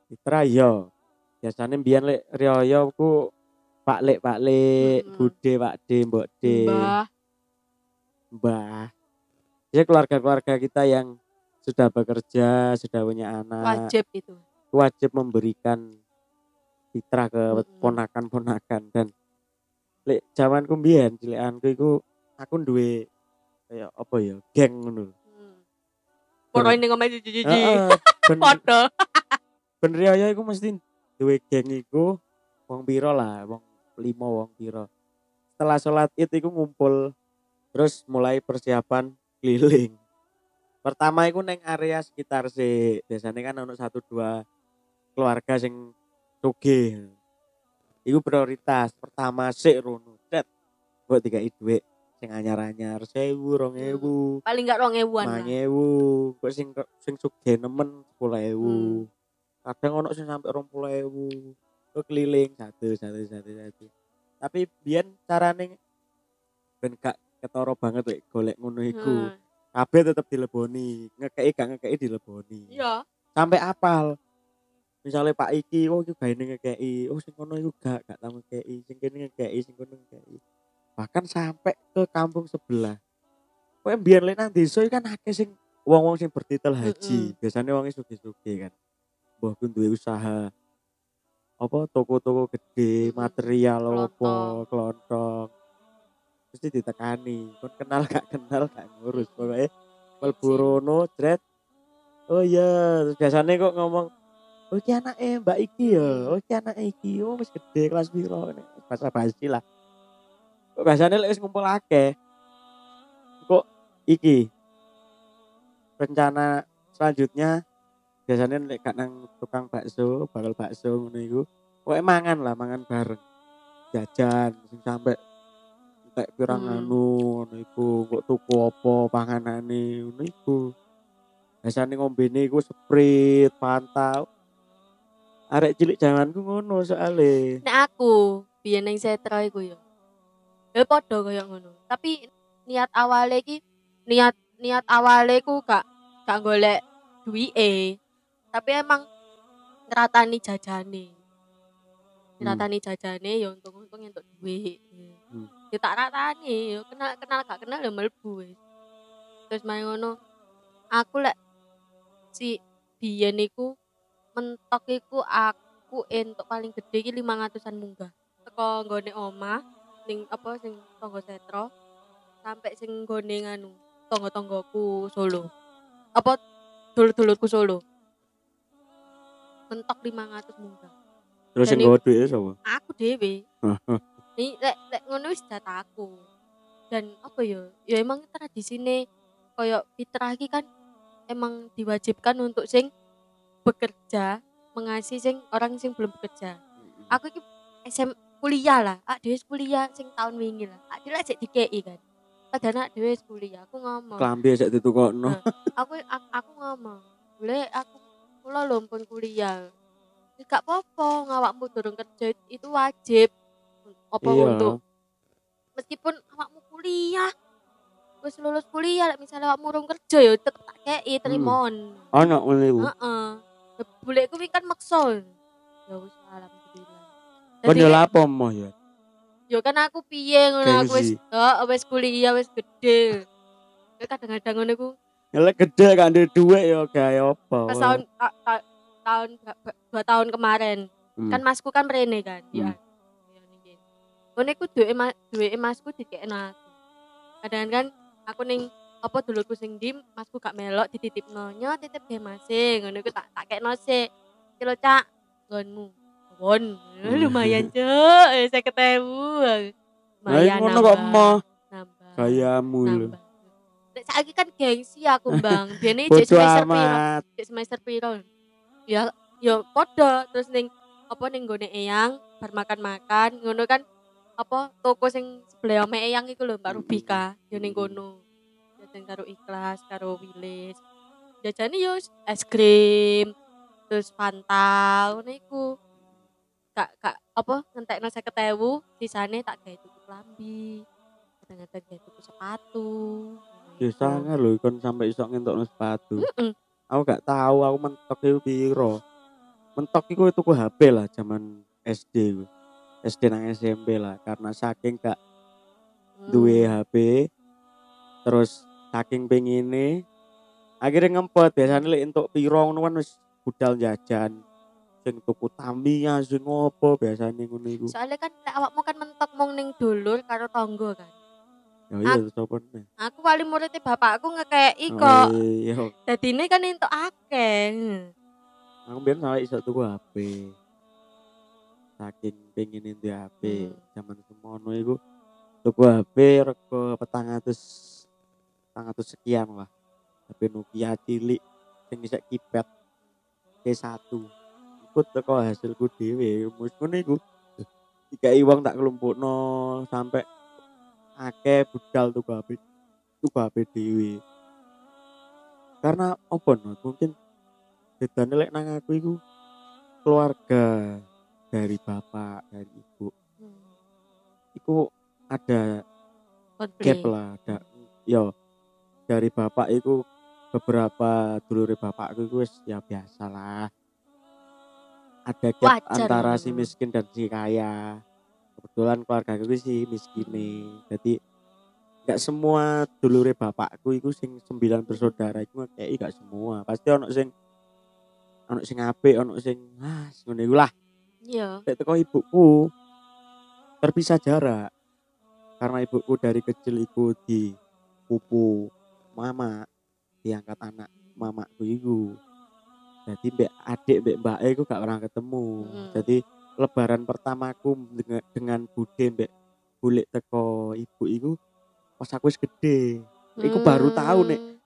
[0.05, 0.93] Fitra yo.
[1.41, 3.33] Biasanya mbiyen lek riyo ku
[3.81, 5.15] Pak Lek, Pak Lek, Mm-mm.
[5.17, 7.05] Bude, Pak De, Mbok De, Mbah.
[8.29, 8.83] Mbah.
[9.73, 11.17] Ya keluarga-keluarga kita yang
[11.65, 14.37] sudah bekerja, sudah punya anak, Wajib itu.
[14.69, 15.89] wajib memberikan
[16.91, 17.41] fitrah ke
[17.81, 19.09] ponakan-ponakan dan
[20.07, 21.89] lek zamanku mbiyen cilikanku iku
[22.41, 23.05] aku duwe
[23.69, 25.13] kayak apa ya, geng ngono.
[25.13, 25.55] Hmm.
[26.51, 27.59] Poro ini ngomong jiji-jiji.
[28.27, 28.39] Ben
[29.81, 30.75] ben riyo iku mesti
[31.15, 32.17] duwe geng iku
[32.65, 33.61] wong piro lah, wong
[34.01, 34.89] lima wong piro.
[35.55, 37.13] Setelah sholat id iku ngumpul
[37.71, 39.95] terus mulai persiapan keliling.
[40.81, 44.41] Pertama iku neng area sekitar sih, biasanya kan ono satu dua
[45.13, 45.93] keluarga sing
[46.41, 47.13] sugih.
[48.01, 50.17] Iku prioritas pertama sik rono.
[50.29, 50.49] Cet.
[51.05, 51.83] Mbok dikai dhuwit
[52.21, 54.45] sing anyar-anyar 1000, 2000.
[54.45, 55.41] Paling gak rong ewan lah.
[55.41, 55.89] Mangewu,
[56.37, 56.69] kok sing
[57.01, 58.53] sing sugih nemen 10.000.
[58.53, 59.09] Hmm.
[59.65, 61.09] Kadang ono sing sampe 20.000.
[61.91, 63.85] Kok keliling satu satu satu satu.
[64.37, 65.77] Tapi biyen carane
[66.77, 69.33] ben gak ketara banget wek golek ngono iku.
[69.33, 69.37] Hmm.
[69.71, 72.69] Kabeh tetep dileboni, ngekeki gak ngekeki dileboni.
[72.69, 73.01] Iya.
[73.33, 74.19] Sampai apal.
[75.01, 78.75] Misalnya Pak Iki, oh iki gaene ngekeki, oh sing kono iku gak gak tau ngekeki,
[78.85, 80.37] sing kene ngekeki, sing kono ngekeki.
[80.93, 83.01] Bahkan sampai ke kampung sebelah.
[83.81, 85.49] Kowe biyen lek nang desa iki kan akeh sing
[85.81, 87.33] wong-wong sing bertitel haji.
[87.33, 87.39] Mm-mm.
[87.41, 88.73] Biasanya wong sugih-sugih kan.
[89.41, 90.53] Mbah ku duwe usaha
[91.57, 93.17] apa toko-toko gede, Mm-mm.
[93.17, 94.33] material apa,
[94.69, 95.49] Kelontong.
[96.53, 97.57] Mesti ditekani.
[97.57, 99.25] Kon kenal gak kenal gak ngurus.
[99.33, 99.65] Pokoknya
[100.21, 100.59] mlebu Izin.
[100.61, 101.41] rono jret.
[102.29, 104.20] Oh iya, terus biasanya kok ngomong
[104.71, 106.31] Oh iki anake Mbak iki ya.
[106.31, 107.19] Oh iki anake iki.
[107.19, 108.55] Oh wis gede kelas piro.
[108.87, 109.59] Bahasa basi lah.
[110.79, 112.15] Lek wis ngumpul akeh.
[113.51, 113.67] Kok
[114.07, 114.47] iki
[115.99, 116.63] rencana
[116.95, 117.67] selanjutnya
[118.23, 121.41] biasanya lek gak nang tukang bakso, bakal bakso ngono iku.
[121.83, 123.19] Kok mangan lah, mangan bareng.
[123.91, 125.19] Jajan sing sampe
[126.07, 126.79] entek pirang Hmm.
[126.79, 127.05] anu
[127.43, 128.07] ngono iku.
[128.07, 130.71] Kok tuku apa panganane ngono iku.
[131.59, 134.23] Biasanya ngombene iku Sprite, Fanta.
[135.51, 137.59] Arek cilik zamanku ngono soalnya.
[137.59, 139.75] Nek aku biyen ning setra iku ya.
[140.71, 141.75] Ya padha kaya ngono.
[141.91, 142.31] Tapi
[142.63, 143.59] niat awale iki
[144.07, 144.31] niat
[144.63, 145.83] niat awale ku gak
[146.23, 146.79] gak golek
[147.27, 147.99] duwike.
[148.47, 149.03] Tapi emang
[149.91, 151.05] ngeratani jajane.
[152.39, 154.79] Ngeratani jajane ya untung-untung entuk duit.
[154.87, 155.51] Hmm.
[155.67, 158.55] Ya tak ratani, ya kenal kenal gak kenal ya mlebu wis.
[159.51, 160.15] Terus main ngono.
[160.87, 161.35] Aku lek
[162.31, 162.63] si
[163.03, 163.80] biyen iku
[164.31, 168.11] mentok iku aku entuk paling gede iki 500-an munggah.
[168.47, 169.59] Teko nggone omah
[170.07, 171.69] ning apa sing tangga setro
[172.41, 173.71] sampai sing nggone nganu
[174.07, 175.51] tangga-tanggaku Solo.
[176.15, 176.39] Apa
[176.95, 177.83] dulur-dulurku Solo.
[179.71, 180.91] Mentok 500 munggah.
[181.51, 182.51] Terus sing nggawa duit sapa?
[182.79, 183.43] Aku dhewe.
[184.39, 186.07] Ini lek lek ngono wis dataku.
[186.87, 187.67] Dan apa ya?
[187.87, 189.07] Ya emang tradisine
[189.55, 190.63] koyo fitrah iki kan
[191.27, 192.91] emang diwajibkan untuk sing
[193.61, 194.41] bekerja
[194.73, 196.57] mengasihi sing orang sing belum bekerja.
[197.11, 197.41] Aku iki
[197.87, 200.79] SM kuliah lah, ak dhewe wis kuliah sing tahun wingi lah.
[200.89, 201.99] Ak dhewe lek dikei kan.
[202.51, 204.17] Padahal ak dhewe kuliah, aku ngomong.
[204.17, 205.29] Klambi sak ditukokno.
[205.29, 205.41] Nah.
[205.79, 206.99] aku aku, aku ngomong,
[207.37, 207.95] "Boleh aku
[208.41, 209.69] kula lho pun kuliah."
[210.41, 213.29] Gak apa-apa, ngawakmu durung kerja itu wajib.
[214.09, 214.45] Apa Iya.
[214.49, 214.81] untuk
[215.77, 217.31] meskipun awakmu kuliah
[218.21, 221.93] wis lulus kuliah misalnya awakmu urung kerja ya tetep tak kei trimon.
[222.13, 222.79] Ana ngono iku.
[222.85, 223.50] Heeh.
[223.81, 225.25] Ya, Bule kuwi kan maksa.
[225.89, 227.01] Ya wis alhamdulillah.
[227.65, 228.69] Kon Jadi, yo lapo mo ya.
[229.51, 233.25] yo kan aku piye ngono aku wis heeh wis kuliah wis gede.
[233.97, 234.93] Ya kadang-kadang ngono
[235.33, 237.57] Ya lek gede gak ndek duit yo gawe apa.
[237.67, 238.65] pas tahun ta- ta-
[239.01, 239.29] tahun
[239.89, 240.79] dua tahun kemarin
[241.17, 241.27] Hmm.
[241.33, 242.77] kan masku kan mrene kan ya Hmm.
[243.65, 243.75] ya
[244.37, 244.93] ngono iku duwe
[245.33, 246.67] duwe masku dikekno aku
[247.43, 247.85] kadang kan
[248.23, 248.69] aku ning
[249.01, 251.49] apa dulurku sing di masku gak melok dititipno.
[251.57, 254.13] Nyo titip ge mase ngono iku tak tak kekno sik.
[254.55, 255.03] Kilo cak.
[255.49, 255.85] Nggonmu.
[256.37, 256.63] Won
[257.01, 257.17] Hmm.
[257.17, 258.27] lumayan cuk.
[258.49, 259.25] Saya ketemu
[260.21, 261.35] iku ngono kok emoh
[261.67, 262.11] nambah.
[262.13, 263.07] gayamu lho.
[263.09, 263.21] nambah.
[263.91, 265.73] Nek saiki kan gengsi aku Bang.
[265.81, 266.97] Biyen iki Bodoh semester piro?
[267.35, 268.11] Cek semester piro?
[268.85, 269.01] Ya
[269.41, 270.69] ya podo terus ning
[271.09, 273.41] apa ning gone eyang bar makan-makan.
[273.41, 273.81] Ngono kan
[274.37, 277.33] apa toko sing sebelah ome eyang iku lho Mbak Rubika.
[277.49, 278.21] Ya ning kono
[278.91, 280.75] jajan karo ikhlas karo wilis
[281.39, 281.95] jajane yo
[282.27, 283.31] es krim
[283.87, 285.79] terus Fanta ngono iku
[286.75, 290.83] gak gak apa ngentekno 50.000 sisane tak gawe tuku klambi
[291.39, 292.91] kadang-kadang gawe tuku sepatu
[293.79, 296.21] Ya sangar lho kon sampai iso ngentokno sepatu.
[296.21, 296.53] Mm-mm.
[296.85, 299.01] Aku gak tahu aku mentok iku piro.
[299.73, 302.45] Mentok iku tuku HP lah zaman SD ku.
[303.01, 305.17] SD nang SMP lah karena saking gak
[306.21, 306.29] Hmm.
[306.29, 307.25] duwe HP
[308.21, 310.03] terus saking pengine
[310.77, 313.15] akhirnya ngempet biasanya lek entuk piro ngono kan wis
[313.47, 314.43] budal jajan
[315.01, 319.51] sing tuku Tamiya sing ngopo biasanya ngono iku soalnya kan lek awakmu kan mentok mung
[319.55, 321.09] ning dulur karo tonggo kan
[321.91, 322.63] Ya iya sopon.
[322.95, 325.17] Aku wali muridnya bapakku ngekei iko.
[325.27, 325.75] Oh, iya.
[326.23, 327.75] ini kan untuk akeng
[328.87, 330.15] Aku biar salah isak tuku HP.
[331.99, 333.41] Saking pengen itu HP.
[333.43, 333.75] Hmm.
[333.91, 334.95] Zaman semono iku
[335.67, 336.15] tuku HP
[336.47, 338.00] rego 400
[338.71, 339.69] sangat sekian lah
[340.31, 341.41] tapi Nokia cilik
[341.91, 342.67] ini saya kipet
[343.67, 344.09] C1
[344.91, 347.15] ikut teko hasilku dewe muskune itu
[348.11, 349.35] tiga iwang tak kelompok no
[349.87, 350.23] sampai
[351.19, 352.55] ake budal tuh babi
[353.19, 354.11] tuh babi dewe
[355.81, 356.77] karena apa no?
[356.85, 357.11] mungkin
[358.01, 359.13] bedane lek nang aku itu
[360.01, 360.97] keluarga
[361.53, 363.13] dari bapak dari ibu.
[363.37, 363.61] Hmm.
[364.57, 364.89] Itu
[365.29, 365.85] ada
[366.57, 366.85] Konflik.
[366.85, 367.55] gap lah ada
[368.09, 368.33] yo
[369.11, 370.07] dari bapak itu
[370.55, 373.67] beberapa dulure bapakku itu wis ya biasa lah
[375.21, 378.01] ada gap Wajar antara si miskin dan si kaya.
[378.57, 381.13] Kebetulan keluarga aku sih miskin nih jadi
[382.01, 386.65] nggak semua dulure bapakku itu sing sembilan bersaudara itu kayak gak semua.
[386.65, 387.29] Pasti ono sing
[388.49, 390.71] ono sing apik ono sing ah ngono iku lah.
[391.21, 391.61] Iya.
[391.65, 392.69] Teko ibuku
[393.81, 394.69] terpisah jarak.
[395.61, 397.53] Karena ibuku dari kecil iku di
[398.09, 398.65] pupu
[399.13, 399.65] mama
[400.21, 401.99] diangkat anak mamaku iku
[403.07, 405.89] jadi mbak adik mbak mbak iku gak pernah ketemu Hmm.
[405.93, 406.15] jadi
[406.55, 409.31] lebaran pertamaku dengan, dengan bude mbak
[409.81, 411.31] bulik teko ibu iku
[411.97, 414.41] pas aku gede Iku baru tahu, Nek.
[414.43, 414.59] Hmm,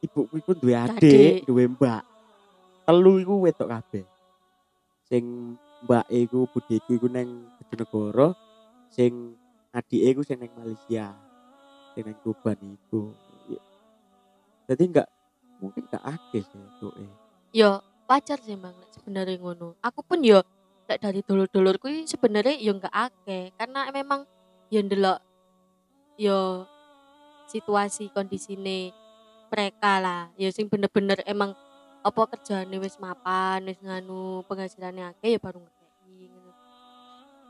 [0.00, 0.96] ibuku iku duwe Adik.
[0.96, 2.00] adik, duwe mbak.
[2.88, 4.04] Telu iku wedok kabeh.
[5.04, 5.24] Sing
[5.84, 8.32] mbak iku budeku iku neng Bojonegoro,
[8.88, 9.36] sing
[9.70, 11.12] adike iku sing neng Malaysia.
[11.92, 13.12] Sing neng Tuban iku.
[14.68, 14.76] Ya.
[14.76, 15.08] Jadi enggak
[15.58, 17.10] mungkin enggak akeh sih itu eh.
[17.56, 20.44] yo wajar sih bang sebenarnya ngono aku pun yo
[20.86, 24.28] lek dari dulur-dulurku sebenarnya yo nggak akeh karena memang
[24.68, 25.18] yo ndelok
[26.20, 26.68] yo
[27.48, 28.92] situasi kondisine
[29.48, 31.56] mereka lah yo sing bener-bener emang
[32.04, 35.64] apa kerjaane wis mapan wis nganu penghasilannya akeh ya baru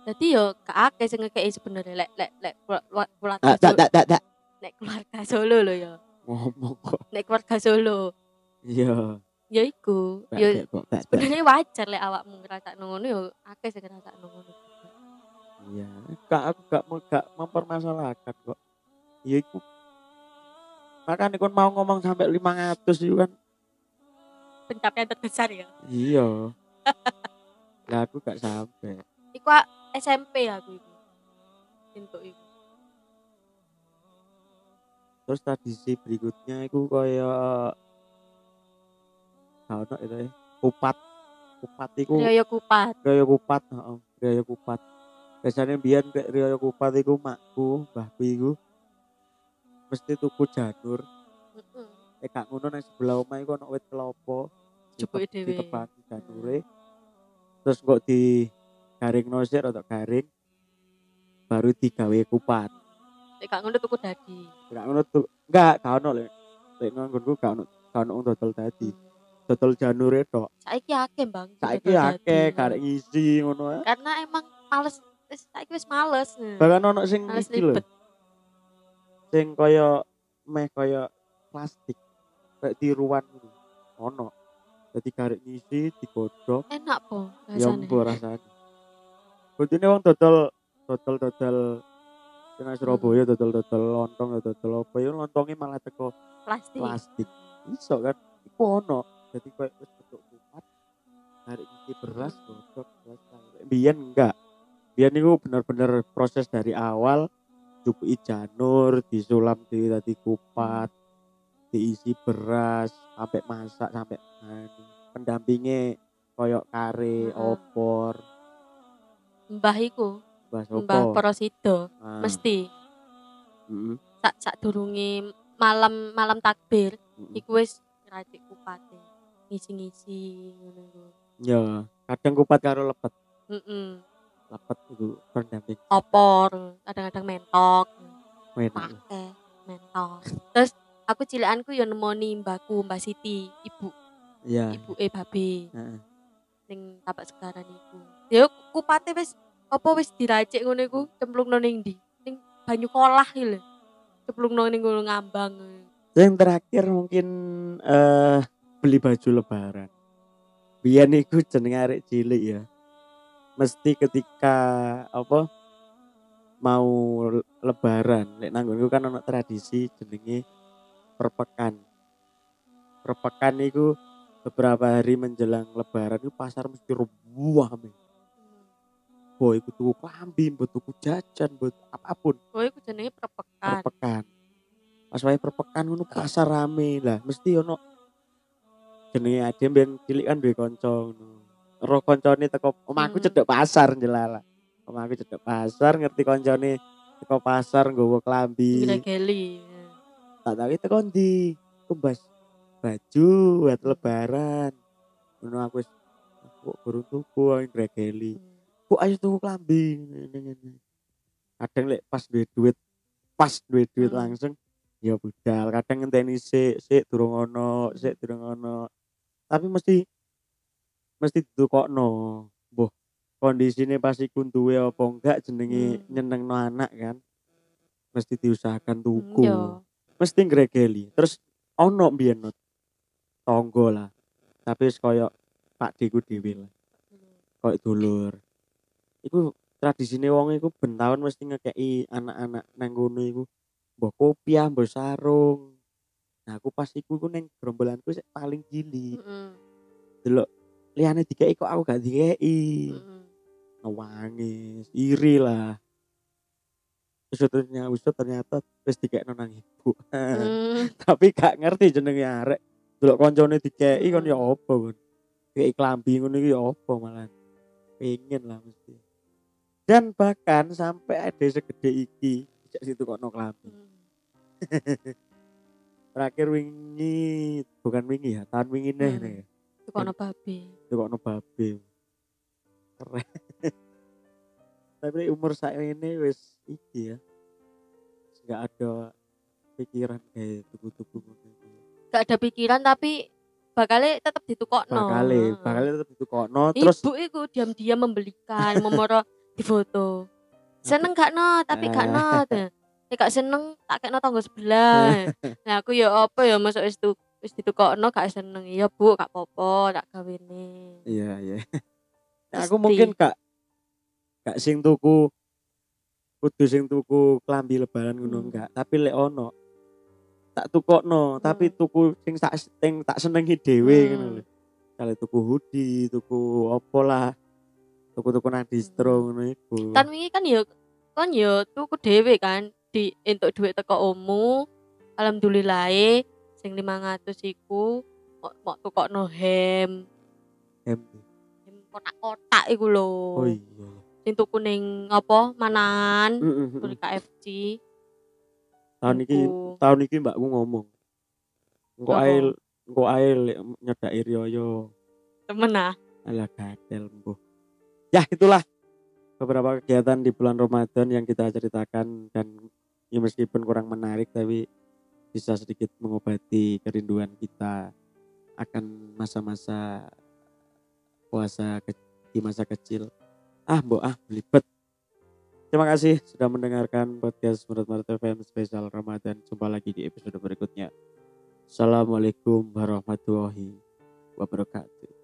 [0.07, 2.87] jadi yo akeh sing ngekei sebenarnya lek lek lek kelu-
[3.21, 4.23] keluarga Ah, tak tak tak tak
[4.63, 5.93] lek keluarga Solo lo yo
[6.37, 7.01] ngomong kok.
[7.09, 8.13] nek keluarga Solo
[8.67, 9.23] Iya.
[9.49, 10.29] Ya iku.
[10.35, 10.67] Ya
[11.01, 14.53] sebenarnya wajar lek awakmu ngrasakno ngono ya akeh sing ngrasakno ngono.
[15.69, 15.89] Iya,
[16.33, 18.59] gak aku gak gak mempermasalahkan kok.
[19.25, 19.59] Iya iku.
[21.09, 23.31] Makanya kon mau ngomong sampai 500 itu kan.
[24.69, 25.65] Pencapaian terbesar ya.
[25.89, 26.53] Iya.
[27.89, 29.01] Lah aku gak sampai.
[29.33, 29.49] Iku
[29.97, 30.93] SMP aku iku.
[31.97, 32.48] Entuk iku.
[35.29, 37.77] Terus tradisi berikutnya itu kayak
[39.69, 40.31] gak ono itu ya.
[40.65, 40.97] Kupat.
[41.61, 42.97] Kupat itu Rioyo kupat.
[43.05, 43.99] Raya kupat, heeh.
[44.25, 44.81] Raya kupat.
[45.45, 48.51] Biasanya biyen kayak Raya kupat iku makku, mbahku iku
[49.93, 51.05] mesti tuku janur.
[51.05, 52.25] Heeh.
[52.25, 54.49] Eh gak ngono nang sebelah omah iku ono wit kelapa.
[54.97, 55.45] Ditep- dhewe.
[55.53, 56.57] Ditebangi janure.
[57.69, 58.49] Terus kok di
[58.97, 60.25] garing nosir atau garing
[61.53, 62.78] baru digawe kupat.
[63.39, 64.39] Lek gak ngono tuku dadi.
[64.75, 65.25] Gak ngono tuh.
[65.47, 66.31] Enggak, gak ono lek.
[66.83, 68.89] Lek nganggonku gak ono gak ono dodol tadi.
[69.49, 70.49] Dodol janure tok.
[70.61, 71.49] Saiki akeh, Bang.
[71.57, 72.57] Saiki akeh dadi.
[72.59, 73.81] karek ngisi ngono.
[73.87, 76.31] Karena emang males wis saiki wis males.
[76.37, 77.75] Bahkan ono sing iki lho.
[79.29, 80.01] sing kaya
[80.49, 81.13] meh kaya
[81.53, 81.97] plastik
[82.65, 83.49] kayak tiruan gitu
[84.01, 84.33] ono
[84.97, 87.85] jadi karek ngisi digodhog Enak po ya rasane.
[87.85, 88.49] mbok rasane
[89.61, 90.49] Kudune wong dodol
[90.89, 91.57] dodol dodol
[92.65, 94.97] nang Surabaya dodol dodol lontong ya dodol apa?
[94.99, 96.11] Ya lontongnya malah teko
[96.43, 96.81] Plastik.
[96.81, 97.29] plastik.
[97.71, 98.17] Iso kan?
[98.47, 99.01] Iku ono.
[99.31, 100.65] Jadi kayak wis bentuk kupat
[101.45, 103.21] karek ngisi beras godhog beras
[103.69, 104.35] biyen enggak.
[104.97, 107.29] Biyen niku bener-bener proses dari awal
[107.85, 110.89] cukup janur disulam di tadi kupat
[111.69, 114.19] diisi beras sampai masak sampai
[114.49, 115.97] anu pendampingnya
[116.39, 118.15] koyok kare opor.
[119.49, 122.69] Mbah iku, Mbah opor Porosido Ah, mesti
[123.69, 125.29] mm, sak sak durunge
[125.61, 127.37] malam malam takbir mm.
[127.37, 128.97] iku wis ngracik kupate.
[129.49, 131.05] Ngisi-ngisi ngono iku.
[131.45, 131.61] ya
[132.09, 133.13] kadang kupat karo lepet
[133.49, 134.01] Heeh.
[134.49, 137.87] lepet itu pendamping Opor, kadang-kadang mentok.
[138.57, 138.73] enak
[139.09, 139.23] Pake
[139.69, 140.21] mentok.
[140.57, 140.73] Terus
[141.05, 143.89] aku cilekanku yo nemoni mbahku, Mbak Siti, ibu,
[144.45, 145.69] ya ibu eh babe.
[145.73, 145.99] Heeh.
[146.69, 147.99] ning tapak segaran iku.
[148.29, 148.45] Ya
[148.77, 149.33] kupate wis
[149.69, 151.95] apa wis diracik ngono iku cemplungno ning ndi?
[152.25, 153.61] Ning banyu kolah iki lho.
[154.25, 155.55] Cemplungno ning ngono ngambang.
[156.19, 157.27] yang terakhir mungkin
[157.79, 158.43] eh
[158.83, 159.91] beli baju lebaran
[160.83, 162.61] biyen iku jenenge arek cilik ya
[163.55, 164.57] mesti ketika
[165.15, 165.47] apa
[166.59, 166.91] mau
[167.63, 170.43] lebaran lek nanggonku kan ono tradisi jenenge
[171.15, 171.79] perpekan
[173.07, 173.95] perpekan iku
[174.43, 177.63] beberapa hari menjelang lebaran itu pasar mesti rubuh
[179.39, 182.35] boy iku tuku klambi mbok tuku jajan mbok apa pun.
[182.51, 183.87] Oh iku jenenge perpekan.
[183.87, 184.23] perpekan.
[185.09, 186.99] Pas wae perpekan ngono pasar rame.
[186.99, 187.79] Lah mesti ono
[189.15, 191.47] jenenge ade ben cilik kan duwe kanca ngono.
[191.79, 193.25] Ro kancane teko omahku Hmm.
[193.31, 194.43] cedek pasar jelala
[194.83, 196.83] omahku cedek pasar ngerti kancane
[197.23, 198.83] teko pasar nggawa klambi.
[198.83, 199.63] Gregeli.
[200.43, 201.55] tak tahu teko ndi?
[201.87, 202.19] Kumbas
[202.83, 203.31] baju
[203.63, 204.73] buat lebaran.
[205.39, 205.89] Ngono aku wis
[206.59, 208.58] kok gurung tuku ae gregeli
[208.89, 210.01] bu ayo tuku klambi
[211.59, 212.77] kadang lek pas duwe duit
[213.37, 214.19] pas duwe duit Hmm.
[214.25, 214.53] langsung
[214.99, 215.71] ya budal.
[215.71, 218.89] Kadang ngenteni sik sik durung ono sik durung ono.
[219.47, 220.03] Tapi mesti
[221.19, 222.09] mesti ditukokno
[222.73, 222.91] mbuh
[223.39, 226.05] kondisine pas iku duwe apa enggak jenenge Hmm.
[226.09, 227.17] nyenengno anak kan
[228.15, 229.45] mesti diusahakan tuku.
[229.45, 229.83] Yo.
[230.19, 231.15] mesti ngregeli.
[231.15, 231.39] Terus
[231.79, 232.51] ono mbiyen
[233.47, 234.11] tonggo lah.
[234.67, 235.31] Tapi wis koyo
[235.79, 236.71] Pak Diku dhewe lah.
[237.63, 238.33] Koyo dulur
[239.29, 243.43] iku tradisine wong iku ben taun mesti ngekeki anak-anak nang kono iku.
[243.99, 245.79] Mbok kopiah mbok sarung.
[246.49, 249.51] Nah aku pas iku iku ning gerombolanku sik paling cilik Heeh.
[250.25, 250.49] delok
[250.97, 252.97] liyane dikeki kok aku gak dikeki.
[252.97, 253.23] Heeh.
[253.89, 255.79] nangis iri lah.
[257.29, 259.95] Ternyata wis ternyata wis dikekno nang ibu.
[260.11, 260.89] Hmm.
[261.05, 262.61] tapi gak ngerti jenenge arek.
[262.99, 264.97] Delok koncone dikeki kon ya apa kon.
[265.55, 267.29] Kayak klambi ngono iki ya apa malah.
[267.99, 269.08] Pengen lah mesti
[269.89, 273.73] dan bahkan sampai ada segede iki sejak situ kok no klambi
[276.13, 277.19] terakhir wingi
[277.81, 279.25] bukan wingi ya tahun wingi nih Hmm.
[279.25, 279.41] nih
[279.81, 280.69] Iku ono babi.
[280.69, 281.69] itu kok no babe
[282.95, 283.25] keren
[285.01, 286.37] tapi umur saya ini wis
[286.67, 287.19] iki ya
[288.45, 288.93] nggak ada
[289.75, 291.69] pikiran kayak tubuh-tubuh ngono iki.
[292.09, 293.29] Gak ada pikiran tapi
[293.71, 294.91] bakale tetep ditukokno.
[294.91, 295.61] bakale Heeh.
[295.61, 299.23] bakale tetep ditukokno terus Ibu iku diam-diam membelikan, memoro
[299.59, 300.31] di foto.
[300.87, 302.47] Seneng gak no, tapi gak no.
[303.09, 305.27] Nek gak seneng tak kekno tangga sebelah.
[305.67, 308.67] Nah aku ya apa ya masuk wis tu Wis ditukokno gak seneng.
[308.67, 310.99] Iya, Bu, gak apa-apa, tak gawene.
[311.07, 311.63] Iya, iya.
[312.51, 313.39] Nah, aku mungkin gak
[314.43, 315.31] gak sing tuku
[316.43, 318.47] kudu sing tuku klambi lebaran ngono Hmm.
[318.51, 319.55] enggak, tapi lek ono
[320.55, 321.77] tak tukokno, tapi Hmm.
[321.79, 324.11] tuku sing tak sing tak senengi dhewe Hmm.
[324.11, 324.43] ngono lho.
[324.99, 326.39] Kali tuku hoodie, tuku
[326.75, 327.31] opo lah.
[328.19, 329.25] Tuku-tuku nang distro Hmm.
[329.31, 329.95] ngono iku.
[329.95, 330.67] Kan wingi kan ya
[331.15, 334.67] kan ya tuku dhewe kan di entuk duit teko omu.
[335.15, 335.87] Alhamdulillah
[336.59, 338.03] sing 500 iku
[338.43, 340.03] mau, mau tukokno hem,
[340.83, 340.99] Em.
[341.63, 343.11] hem kotak-kotak iku lho.
[343.39, 343.87] Oh iya.
[344.27, 345.55] Sing tuku ning apa?
[345.55, 347.23] Manan, Heeh, tuku di heeh.
[347.23, 347.45] KFC.
[348.99, 349.39] Tahun iki
[349.79, 350.87] tahun iki mbakku ngomong.
[352.03, 352.35] Engko ae
[352.83, 353.27] engko ae
[353.79, 354.91] nyedaki riyo
[355.47, 355.95] Temen ah.
[356.27, 357.48] Alah gatel mbuh.
[358.09, 358.65] Ya itulah
[359.37, 362.47] beberapa kegiatan di bulan Ramadan yang kita ceritakan dan
[363.13, 364.65] ya meskipun kurang menarik tapi
[365.31, 367.93] bisa sedikit mengobati kerinduan kita
[368.59, 370.09] akan masa-masa
[371.29, 371.95] puasa ke-
[372.33, 373.13] di masa kecil.
[373.69, 374.65] Ah, mbok ah belibet.
[375.69, 379.37] Terima kasih sudah mendengarkan podcast Menurut Maret FM spesial Ramadan.
[379.45, 380.89] Jumpa lagi di episode berikutnya.
[381.69, 383.77] Assalamualaikum warahmatullahi
[384.41, 385.18] wabarakatuh.